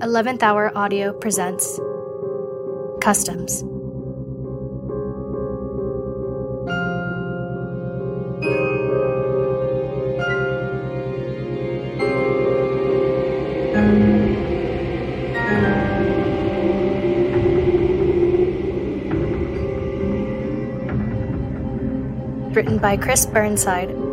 [0.00, 1.80] 11th Hour Audio presents
[3.00, 3.64] Customs.
[22.54, 24.07] Written by Chris Burnside.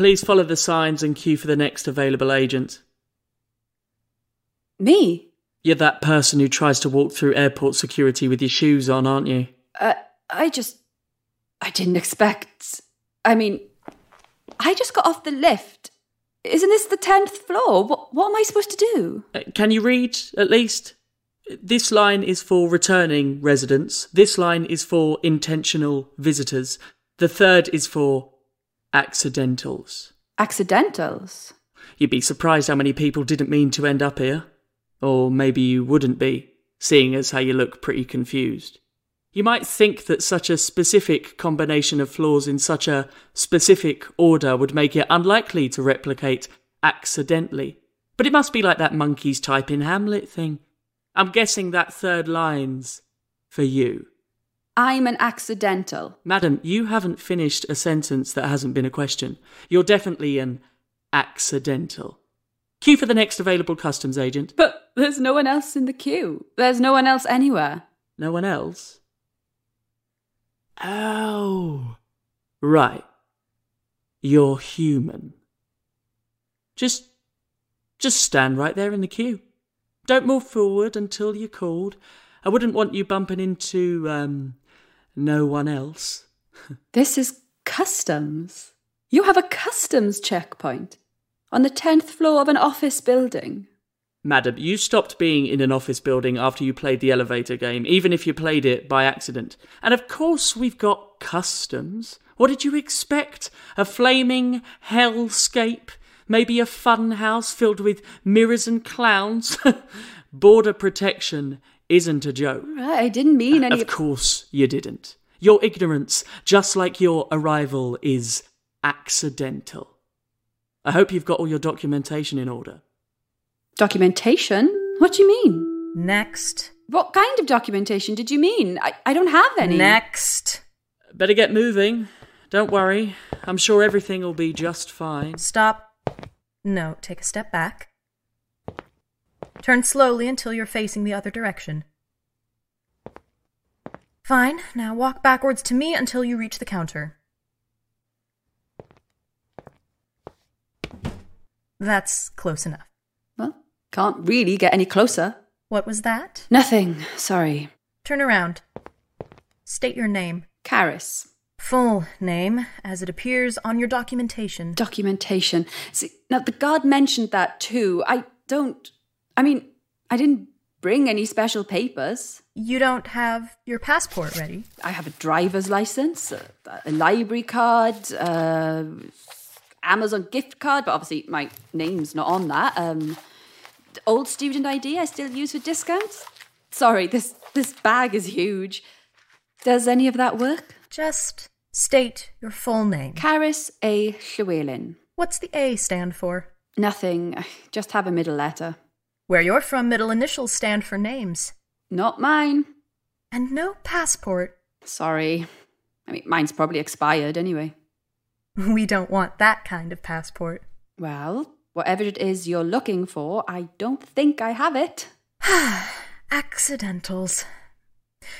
[0.00, 2.80] Please follow the signs and queue for the next available agent.
[4.78, 5.28] Me?
[5.62, 9.26] You're that person who tries to walk through airport security with your shoes on, aren't
[9.26, 9.48] you?
[9.78, 9.92] Uh,
[10.30, 10.78] I just.
[11.60, 12.80] I didn't expect.
[13.26, 13.60] I mean,
[14.58, 15.90] I just got off the lift.
[16.44, 17.84] Isn't this the 10th floor?
[17.84, 19.24] What, what am I supposed to do?
[19.34, 20.94] Uh, Can you read, at least?
[21.62, 24.06] This line is for returning residents.
[24.14, 26.78] This line is for intentional visitors.
[27.18, 28.30] The third is for
[28.92, 30.12] accidentals.
[30.38, 31.54] Accidentals?
[31.98, 34.44] You'd be surprised how many people didn't mean to end up here.
[35.02, 38.78] Or maybe you wouldn't be, seeing as how you look pretty confused.
[39.32, 44.56] You might think that such a specific combination of flaws in such a specific order
[44.56, 46.48] would make it unlikely to replicate
[46.82, 47.78] accidentally.
[48.16, 50.58] But it must be like that monkey's type in Hamlet thing.
[51.14, 53.02] I'm guessing that third line's
[53.48, 54.06] for you.
[54.82, 56.18] I'm an accidental.
[56.24, 59.36] Madam, you haven't finished a sentence that hasn't been a question.
[59.68, 60.58] You're definitely an
[61.12, 62.18] accidental.
[62.80, 64.54] Queue for the next available customs agent.
[64.56, 66.46] But there's no one else in the queue.
[66.56, 67.82] There's no one else anywhere.
[68.16, 69.00] No one else?
[70.82, 71.98] Oh.
[72.62, 73.04] Right.
[74.22, 75.34] You're human.
[76.74, 77.10] Just.
[77.98, 79.40] just stand right there in the queue.
[80.06, 81.96] Don't move forward until you're called.
[82.42, 84.54] I wouldn't want you bumping into, um,
[85.24, 86.24] no one else.
[86.92, 88.72] This is customs.
[89.08, 90.98] You have a customs checkpoint
[91.50, 93.66] on the 10th floor of an office building.
[94.22, 98.12] Madam, you stopped being in an office building after you played the elevator game, even
[98.12, 99.56] if you played it by accident.
[99.82, 102.18] And of course, we've got customs.
[102.36, 103.50] What did you expect?
[103.76, 105.90] A flaming hellscape?
[106.28, 109.56] Maybe a fun house filled with mirrors and clowns?
[110.32, 112.64] Border protection isn't a joke.
[112.78, 113.80] I didn't mean any.
[113.80, 115.16] Of course you didn't.
[115.40, 118.44] Your ignorance, just like your arrival, is
[118.82, 119.96] accidental.
[120.84, 122.82] I hope you've got all your documentation in order.
[123.76, 124.66] Documentation?
[124.98, 125.94] What do you mean?
[125.96, 126.70] Next.
[126.86, 128.78] What kind of documentation did you mean?
[128.80, 129.76] I, I don't have any.
[129.76, 130.62] Next.
[131.14, 132.08] Better get moving.
[132.50, 133.16] Don't worry.
[133.44, 135.38] I'm sure everything will be just fine.
[135.38, 135.88] Stop.
[136.64, 137.89] No, take a step back.
[139.62, 141.84] Turn slowly until you're facing the other direction.
[144.22, 144.60] Fine.
[144.74, 147.16] Now walk backwards to me until you reach the counter.
[151.78, 152.86] That's close enough.
[153.38, 153.56] Well,
[153.90, 155.36] can't really get any closer.
[155.68, 156.46] What was that?
[156.50, 157.04] Nothing.
[157.16, 157.70] Sorry.
[158.04, 158.60] Turn around.
[159.64, 160.44] State your name.
[160.64, 161.28] Carys.
[161.58, 164.74] Full name, as it appears on your documentation.
[164.74, 165.66] Documentation.
[165.92, 168.02] See, now the guard mentioned that too.
[168.06, 168.90] I don't.
[169.36, 169.66] I mean,
[170.10, 170.48] I didn't
[170.80, 172.42] bring any special papers.
[172.54, 174.64] You don't have your passport ready.
[174.82, 176.42] I have a driver's license, a,
[176.86, 178.84] a library card, uh,
[179.82, 182.76] Amazon gift card, but obviously my name's not on that.
[182.76, 183.16] Um,
[184.06, 186.24] old student ID I still use for discounts.
[186.70, 188.82] Sorry, this this bag is huge.
[189.64, 190.74] Does any of that work?
[190.88, 193.14] Just state your full name.
[193.14, 194.16] Carys A.
[194.38, 194.96] Llewellyn.
[195.16, 196.48] What's the A stand for?
[196.76, 197.36] Nothing.
[197.36, 198.76] I Just have a middle letter.
[199.30, 201.52] Where you're from, middle initials stand for names.
[201.88, 202.64] Not mine.
[203.30, 204.58] And no passport.
[204.82, 205.46] Sorry.
[206.08, 207.76] I mean, mine's probably expired anyway.
[208.56, 210.64] We don't want that kind of passport.
[210.98, 215.10] Well, whatever it is you're looking for, I don't think I have it.
[216.32, 217.44] Accidentals.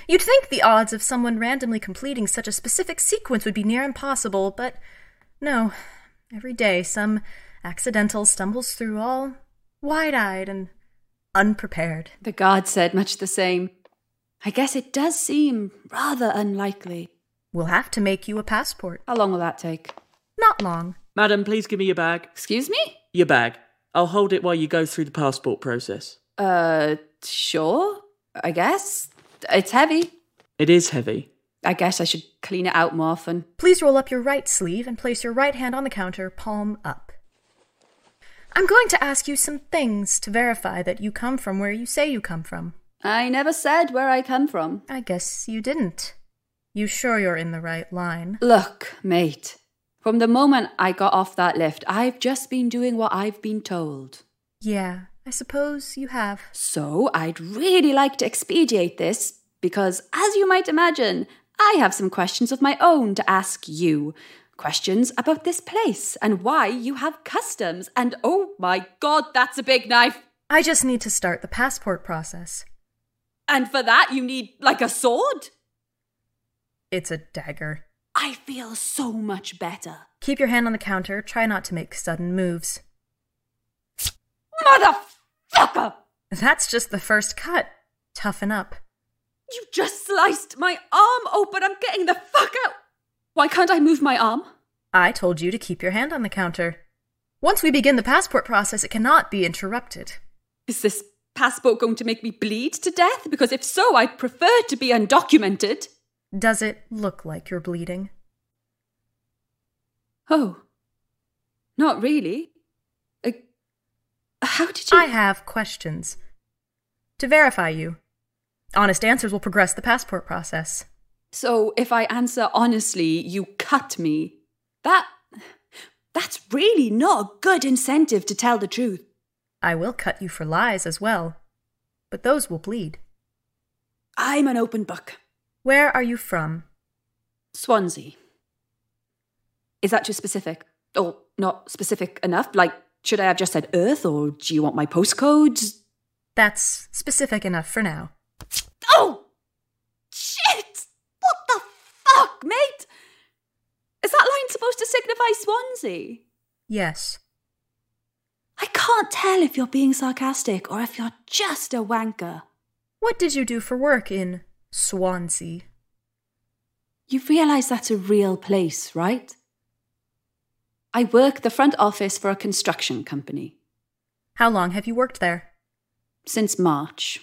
[0.08, 3.84] You'd think the odds of someone randomly completing such a specific sequence would be near
[3.84, 4.74] impossible, but
[5.40, 5.70] no.
[6.34, 7.20] Every day, some
[7.62, 9.34] accidental stumbles through all
[9.80, 10.68] wide eyed and
[11.34, 12.10] unprepared.
[12.20, 13.70] The guard said much the same.
[14.44, 17.08] I guess it does seem rather unlikely.
[17.52, 19.02] We'll have to make you a passport.
[19.06, 19.92] How long will that take?
[20.38, 20.94] Not long.
[21.16, 22.28] Madam, please give me your bag.
[22.30, 22.78] Excuse me?
[23.12, 23.58] Your bag.
[23.94, 26.18] I'll hold it while you go through the passport process.
[26.38, 28.00] Uh, sure,
[28.42, 29.08] I guess.
[29.50, 30.10] It's heavy.
[30.58, 31.32] It is heavy.
[31.64, 33.44] I guess I should clean it out more often.
[33.58, 36.78] Please roll up your right sleeve and place your right hand on the counter, palm
[36.84, 37.09] up.
[38.54, 41.86] I'm going to ask you some things to verify that you come from where you
[41.86, 42.74] say you come from.
[43.02, 44.82] I never said where I come from.
[44.88, 46.14] I guess you didn't.
[46.74, 48.38] You sure you're in the right line?
[48.40, 49.56] Look, mate.
[50.00, 53.60] From the moment I got off that lift, I've just been doing what I've been
[53.60, 54.22] told.
[54.60, 56.40] Yeah, I suppose you have.
[56.52, 61.26] So I'd really like to expedite this because, as you might imagine,
[61.58, 64.14] I have some questions of my own to ask you.
[64.60, 67.88] Questions about this place and why you have customs.
[67.96, 70.18] And oh my god, that's a big knife!
[70.50, 72.66] I just need to start the passport process.
[73.48, 75.48] And for that, you need like a sword?
[76.90, 77.86] It's a dagger.
[78.14, 79.96] I feel so much better.
[80.20, 81.22] Keep your hand on the counter.
[81.22, 82.80] Try not to make sudden moves.
[84.62, 85.94] Motherfucker!
[86.30, 87.66] That's just the first cut.
[88.14, 88.74] Toughen up.
[89.50, 91.62] You just sliced my arm open.
[91.64, 92.74] I'm getting the fuck out.
[93.34, 94.42] Why can't I move my arm?
[94.92, 96.76] I told you to keep your hand on the counter.
[97.40, 100.14] Once we begin the passport process, it cannot be interrupted.
[100.66, 101.02] Is this
[101.34, 103.30] passport going to make me bleed to death?
[103.30, 105.88] Because if so, I'd prefer to be undocumented.
[106.36, 108.10] Does it look like you're bleeding?
[110.28, 110.62] Oh,
[111.78, 112.50] not really.
[113.24, 113.32] Uh,
[114.42, 114.98] how did you?
[114.98, 116.16] I have questions.
[117.20, 117.96] To verify you.
[118.76, 120.84] Honest answers will progress the passport process.
[121.32, 124.34] So if I answer honestly, you cut me.
[124.84, 125.06] That.
[126.12, 129.04] That's really not a good incentive to tell the truth.
[129.62, 131.36] I will cut you for lies as well,
[132.10, 132.98] but those will bleed.
[134.16, 135.20] I'm an open book.
[135.62, 136.64] Where are you from?
[137.54, 138.12] Swansea.
[139.82, 140.64] Is that too specific?
[140.96, 142.48] Or not specific enough?
[142.54, 142.72] Like,
[143.04, 145.74] should I have just said Earth, or do you want my postcode?
[146.36, 148.10] That's specific enough for now.
[148.90, 149.26] Oh!
[150.12, 150.86] Shit!
[151.20, 151.60] What the
[152.04, 152.86] fuck, mate?
[154.02, 156.18] Is that line supposed to signify Swansea?
[156.68, 157.18] Yes.
[158.58, 162.42] I can't tell if you're being sarcastic or if you're just a wanker.
[162.98, 165.62] What did you do for work in Swansea?
[167.08, 169.34] You realise that's a real place, right?
[170.92, 173.56] I work the front office for a construction company.
[174.34, 175.50] How long have you worked there?
[176.26, 177.20] Since March.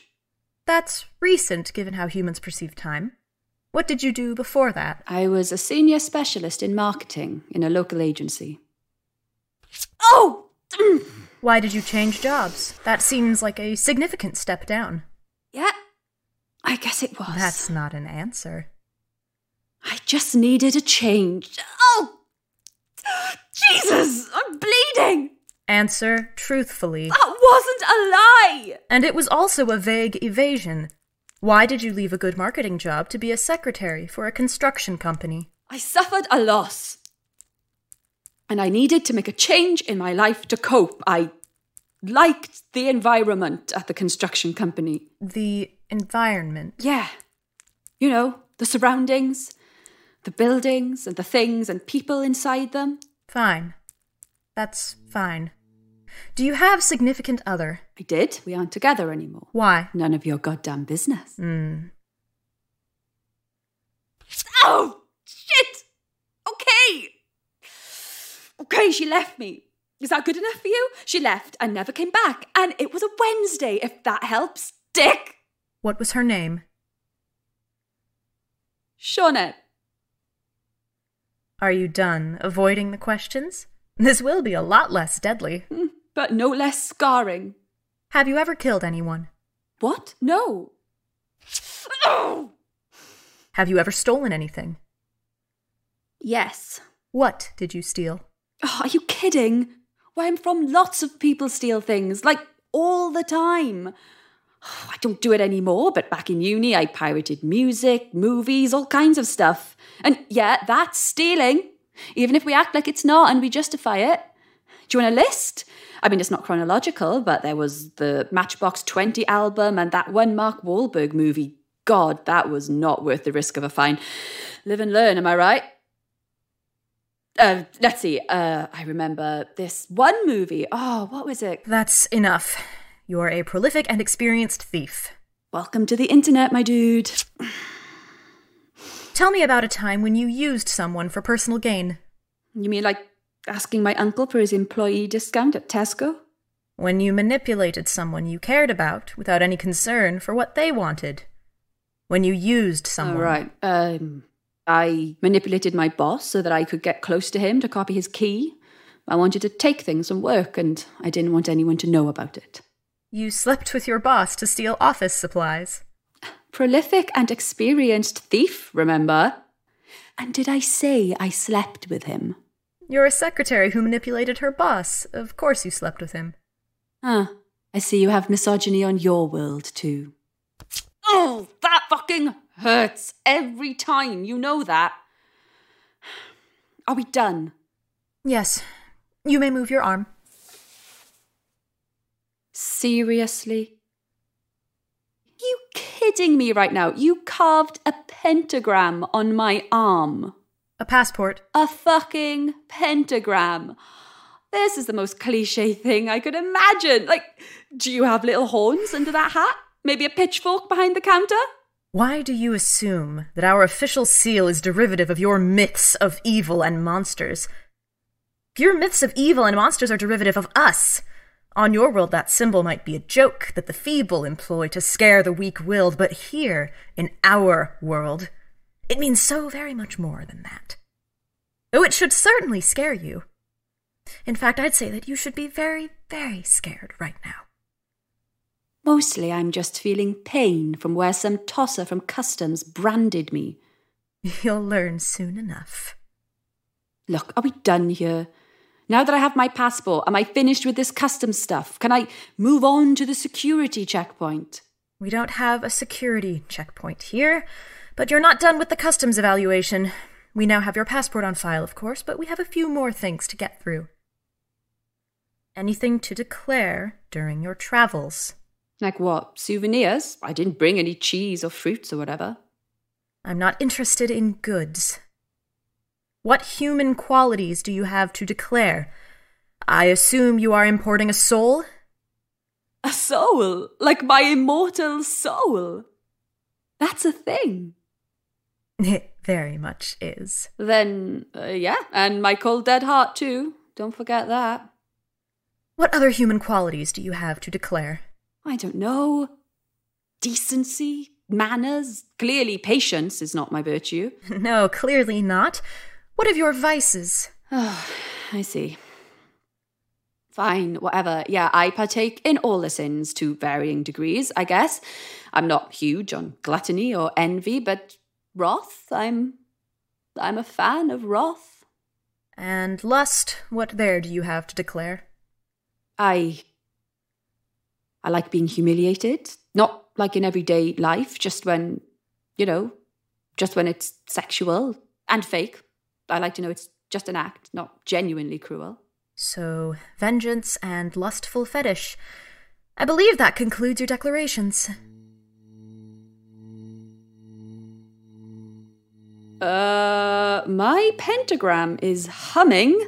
[0.65, 3.13] That's recent given how humans perceive time.
[3.77, 5.03] What did you do before that?
[5.05, 8.59] I was a senior specialist in marketing in a local agency.
[10.01, 10.47] Oh!
[11.41, 12.73] Why did you change jobs?
[12.85, 15.03] That seems like a significant step down.
[15.53, 15.73] Yeah,
[16.63, 17.35] I guess it was.
[17.35, 18.71] That's not an answer.
[19.83, 21.59] I just needed a change.
[21.79, 22.21] Oh!
[23.53, 24.27] Jesus!
[24.33, 25.35] I'm bleeding!
[25.67, 27.09] Answer truthfully.
[27.09, 28.79] That wasn't a lie!
[28.89, 30.89] And it was also a vague evasion.
[31.39, 34.97] Why did you leave a good marketing job to be a secretary for a construction
[34.97, 35.51] company?
[35.69, 36.97] I suffered a loss.
[38.49, 41.03] And I needed to make a change in my life to cope.
[41.05, 41.29] I
[42.01, 45.07] liked the environment at the construction company.
[45.21, 46.73] The environment.
[46.79, 47.07] Yeah.
[47.99, 49.53] You know, the surroundings,
[50.23, 52.99] the buildings and the things and people inside them.
[53.27, 53.75] Fine.
[54.55, 55.51] That's fine.
[56.33, 57.81] Do you have significant other?
[57.99, 58.39] I did.
[58.45, 59.47] We aren't together anymore.
[59.51, 59.89] Why?
[59.93, 61.35] None of your goddamn business.
[61.37, 61.87] Hmm.
[64.63, 65.83] Oh, shit!
[66.47, 67.09] Okay!
[68.61, 69.63] Okay, she left me.
[69.99, 70.89] Is that good enough for you?
[71.05, 72.47] She left and never came back.
[72.55, 74.73] And it was a Wednesday, if that helps.
[74.93, 75.35] Dick!
[75.81, 76.61] What was her name?
[79.01, 79.53] Sinead.
[81.61, 83.65] Are you done avoiding the questions?
[83.97, 85.65] This will be a lot less deadly.
[85.69, 87.55] Hmm, But no less scarring.
[88.11, 89.27] Have you ever killed anyone?
[89.79, 90.15] What?
[90.21, 90.71] No.
[92.05, 92.51] Oh!
[93.53, 94.77] Have you ever stolen anything?
[96.21, 96.79] Yes.
[97.11, 98.21] What did you steal?
[98.63, 99.69] Oh, are you kidding?
[100.13, 102.39] Why, I'm from lots of people steal things, like
[102.71, 103.93] all the time.
[104.63, 108.85] Oh, I don't do it anymore, but back in uni, I pirated music, movies, all
[108.85, 109.75] kinds of stuff.
[110.03, 111.69] And yeah, that's stealing,
[112.15, 114.21] even if we act like it's not and we justify it.
[114.87, 115.65] Do you want a list?
[116.01, 120.35] I mean, it's not chronological, but there was the Matchbox 20 album and that one
[120.35, 121.55] Mark Wahlberg movie.
[121.85, 123.99] God, that was not worth the risk of a fine.
[124.65, 125.63] Live and learn, am I right?
[127.39, 128.19] Uh, let's see.
[128.29, 130.65] Uh, I remember this one movie.
[130.71, 131.63] Oh, what was it?
[131.65, 132.61] That's enough.
[133.05, 135.11] You're a prolific and experienced thief.
[135.53, 137.11] Welcome to the internet, my dude.
[139.13, 141.99] Tell me about a time when you used someone for personal gain.
[142.53, 143.07] You mean like
[143.47, 146.17] asking my uncle for his employee discount at Tesco?
[146.75, 151.23] When you manipulated someone you cared about without any concern for what they wanted.
[152.07, 153.17] When you used someone.
[153.17, 153.51] All right.
[153.63, 154.23] Um,
[154.67, 158.07] I manipulated my boss so that I could get close to him to copy his
[158.07, 158.53] key.
[159.07, 162.37] I wanted to take things from work, and I didn't want anyone to know about
[162.37, 162.61] it.
[163.09, 165.83] You slept with your boss to steal office supplies.
[166.51, 169.35] Prolific and experienced thief, remember?
[170.17, 172.35] And did I say I slept with him?
[172.89, 175.05] You're a secretary who manipulated her boss.
[175.13, 176.35] Of course you slept with him.
[177.03, 177.31] Ah,
[177.73, 180.13] I see you have misogyny on your world, too.
[181.05, 184.23] Oh, that fucking hurts every time.
[184.23, 184.93] You know that.
[186.87, 187.51] Are we done?
[188.23, 188.63] Yes.
[189.25, 190.07] You may move your arm.
[192.53, 193.77] Seriously?
[195.39, 196.93] You kidding me right now?
[196.93, 200.33] You carved a pentagram on my arm.
[200.79, 201.41] A passport.
[201.55, 203.75] A fucking pentagram.
[204.51, 207.07] This is the most cliche thing I could imagine.
[207.07, 207.23] Like,
[207.75, 209.55] do you have little horns under that hat?
[209.83, 211.35] Maybe a pitchfork behind the counter?
[211.93, 216.63] Why do you assume that our official seal is derivative of your myths of evil
[216.63, 217.47] and monsters?
[218.55, 221.01] Your myths of evil and monsters are derivative of us.
[221.55, 225.23] On your world, that symbol might be a joke that the feeble employ to scare
[225.23, 228.29] the weak willed, but here, in our world,
[228.89, 230.77] it means so very much more than that.
[231.73, 233.23] Oh, it should certainly scare you.
[234.25, 237.47] In fact, I'd say that you should be very, very scared right now.
[238.85, 243.59] Mostly I'm just feeling pain from where some tosser from customs branded me.
[244.41, 245.97] You'll learn soon enough.
[247.09, 248.27] Look, are we done here?
[248.89, 251.77] Now that I have my passport, am I finished with this customs stuff?
[251.79, 254.61] Can I move on to the security checkpoint?
[254.99, 257.45] We don't have a security checkpoint here,
[257.97, 259.91] but you're not done with the customs evaluation.
[260.33, 262.91] We now have your passport on file, of course, but we have a few more
[262.91, 263.87] things to get through.
[265.55, 268.35] Anything to declare during your travels?
[268.79, 269.39] Like what?
[269.39, 270.17] Souvenirs?
[270.21, 272.37] I didn't bring any cheese or fruits or whatever.
[273.25, 274.99] I'm not interested in goods.
[276.21, 278.93] What human qualities do you have to declare?
[279.67, 281.63] I assume you are importing a soul?
[282.83, 283.69] A soul?
[283.79, 285.85] Like my immortal soul?
[286.79, 287.73] That's a thing.
[288.83, 290.49] It very much is.
[290.57, 293.55] Then, uh, yeah, and my cold dead heart too.
[293.75, 294.69] Don't forget that.
[295.75, 298.01] What other human qualities do you have to declare?
[298.45, 299.29] I don't know.
[300.21, 302.05] Decency, manners.
[302.17, 304.11] Clearly, patience is not my virtue.
[304.29, 305.61] No, clearly not.
[306.15, 307.29] What of your vices?
[307.51, 307.85] Oh,
[308.31, 308.77] I see.
[310.31, 311.23] Fine, whatever.
[311.27, 314.81] Yeah, I partake in all the sins to varying degrees, I guess.
[315.33, 317.97] I'm not huge on gluttony or envy, but
[318.37, 319.33] wrath, I'm
[320.19, 321.65] I'm a fan of wrath.
[322.37, 325.03] And lust, what there do you have to declare?
[325.97, 326.43] I
[328.03, 331.81] I like being humiliated, not like in everyday life, just when,
[332.37, 332.71] you know,
[333.35, 334.77] just when it's sexual
[335.09, 335.61] and fake.
[336.07, 338.79] I like to know it's just an act, not genuinely cruel.
[339.15, 341.97] So, vengeance and lustful fetish.
[342.77, 344.69] I believe that concludes your declarations.
[349.41, 352.79] Uh, my pentagram is humming.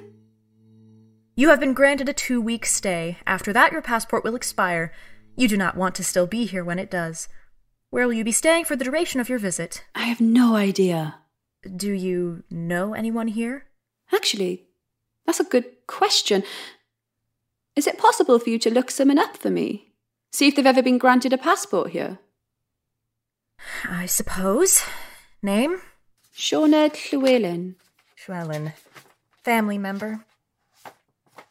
[1.36, 3.18] You have been granted a two week stay.
[3.28, 4.92] After that, your passport will expire.
[5.36, 7.30] You do not want to still be here when it does.
[7.92, 9.84] Where will you be staying for the duration of your visit?
[9.96, 11.20] I have no idea.
[11.76, 13.66] Do you know anyone here?
[14.14, 14.68] Actually,
[15.26, 16.44] that's a good question.
[17.76, 19.94] Is it possible for you to look someone up for me?
[20.32, 22.20] See if they've ever been granted a passport here?
[23.86, 24.84] I suppose.
[25.42, 25.82] Name?
[26.40, 27.76] Sinead Llewellyn.
[28.16, 28.72] Schwellen.
[29.44, 30.24] Family member?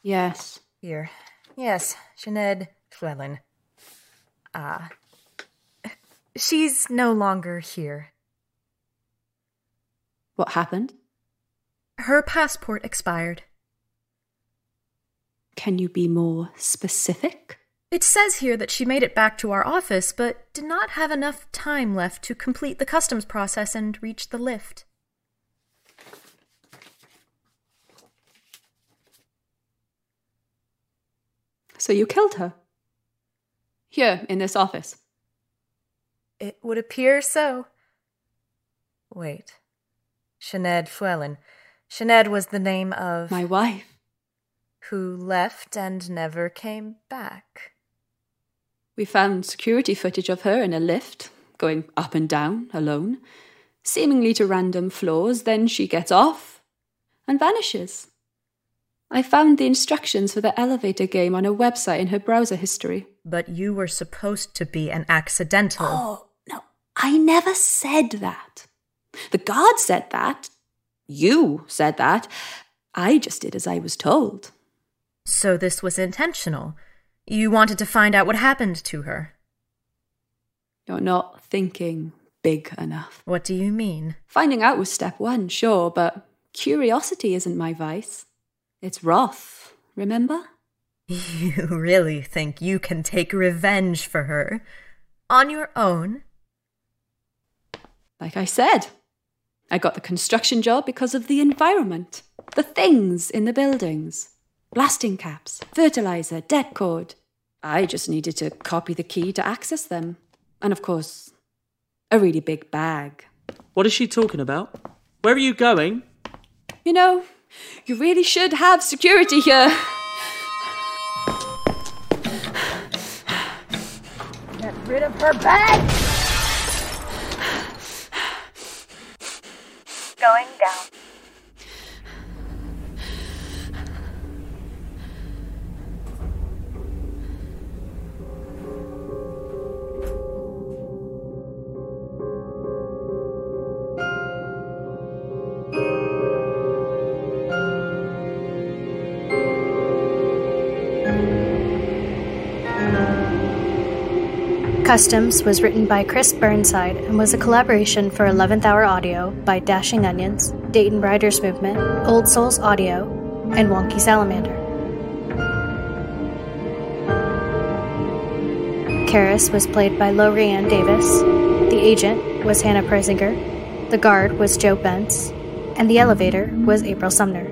[0.02, 0.60] Yes.
[0.80, 1.10] Here.
[1.56, 3.40] Yes, Sinead Llewellyn.
[4.54, 4.88] Ah.
[6.34, 8.14] She's no longer here.
[10.36, 10.94] What happened?
[11.98, 13.42] Her passport expired.
[15.54, 17.58] Can you be more specific?
[17.90, 21.10] It says here that she made it back to our office, but did not have
[21.10, 24.84] enough time left to complete the customs process and reach the lift.
[31.78, 32.52] So you killed her?
[33.88, 34.96] Here, in this office?
[36.38, 37.68] It would appear so.
[39.14, 39.54] Wait.
[40.38, 41.38] Sinead Llewellyn.
[41.90, 43.30] Sinead was the name of.
[43.30, 43.98] My wife.
[44.90, 47.72] Who left and never came back.
[48.98, 53.18] We found security footage of her in a lift, going up and down alone,
[53.84, 55.44] seemingly to random floors.
[55.44, 56.60] Then she gets off
[57.28, 58.08] and vanishes.
[59.08, 63.06] I found the instructions for the elevator game on a website in her browser history.
[63.24, 65.86] But you were supposed to be an accidental.
[65.88, 66.64] Oh, no,
[66.96, 68.66] I never said that.
[69.30, 70.50] The guard said that.
[71.06, 72.26] You said that.
[72.96, 74.50] I just did as I was told.
[75.24, 76.74] So this was intentional.
[77.30, 79.34] You wanted to find out what happened to her.
[80.86, 83.20] You're not thinking big enough.
[83.26, 84.16] What do you mean?
[84.26, 88.24] Finding out was step one, sure, but curiosity isn't my vice.
[88.80, 90.40] It's wrath, remember?
[91.08, 94.62] You really think you can take revenge for her?
[95.28, 96.22] On your own?
[98.20, 98.88] Like I said,
[99.70, 102.22] I got the construction job because of the environment,
[102.56, 104.30] the things in the buildings
[104.74, 107.14] blasting caps, fertilizer, det cord.
[107.62, 110.16] I just needed to copy the key to access them.
[110.62, 111.30] And of course,
[112.10, 113.26] a really big bag.
[113.74, 114.68] What is she talking about?
[115.22, 116.02] Where are you going?
[116.84, 117.24] You know,
[117.86, 119.76] you really should have security here.
[124.58, 125.80] Get rid of her bag!
[130.20, 130.97] Going down.
[154.88, 159.58] Customs was written by Chris Burnside and was a collaboration for 11th Hour Audio by
[159.58, 161.76] Dashing Onions, Dayton Writers Movement,
[162.08, 163.02] Old Souls Audio,
[163.54, 164.54] and Wonky Salamander.
[169.10, 171.20] Carys was played by Lowri Ann Davies,
[171.70, 175.28] the agent was Hannah Preisinger, the guard was Joe Bence,
[175.76, 177.46] and the elevator was April Sumner.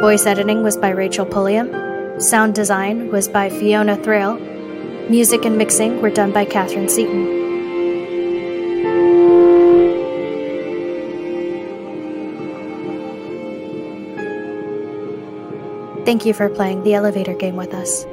[0.00, 4.50] Voice editing was by Rachel Pulliam, sound design was by Fiona Thraille,
[5.10, 7.26] Music and mixing were done by Katharine Seaton.
[16.04, 18.06] Thank you for playing the elevator game with us.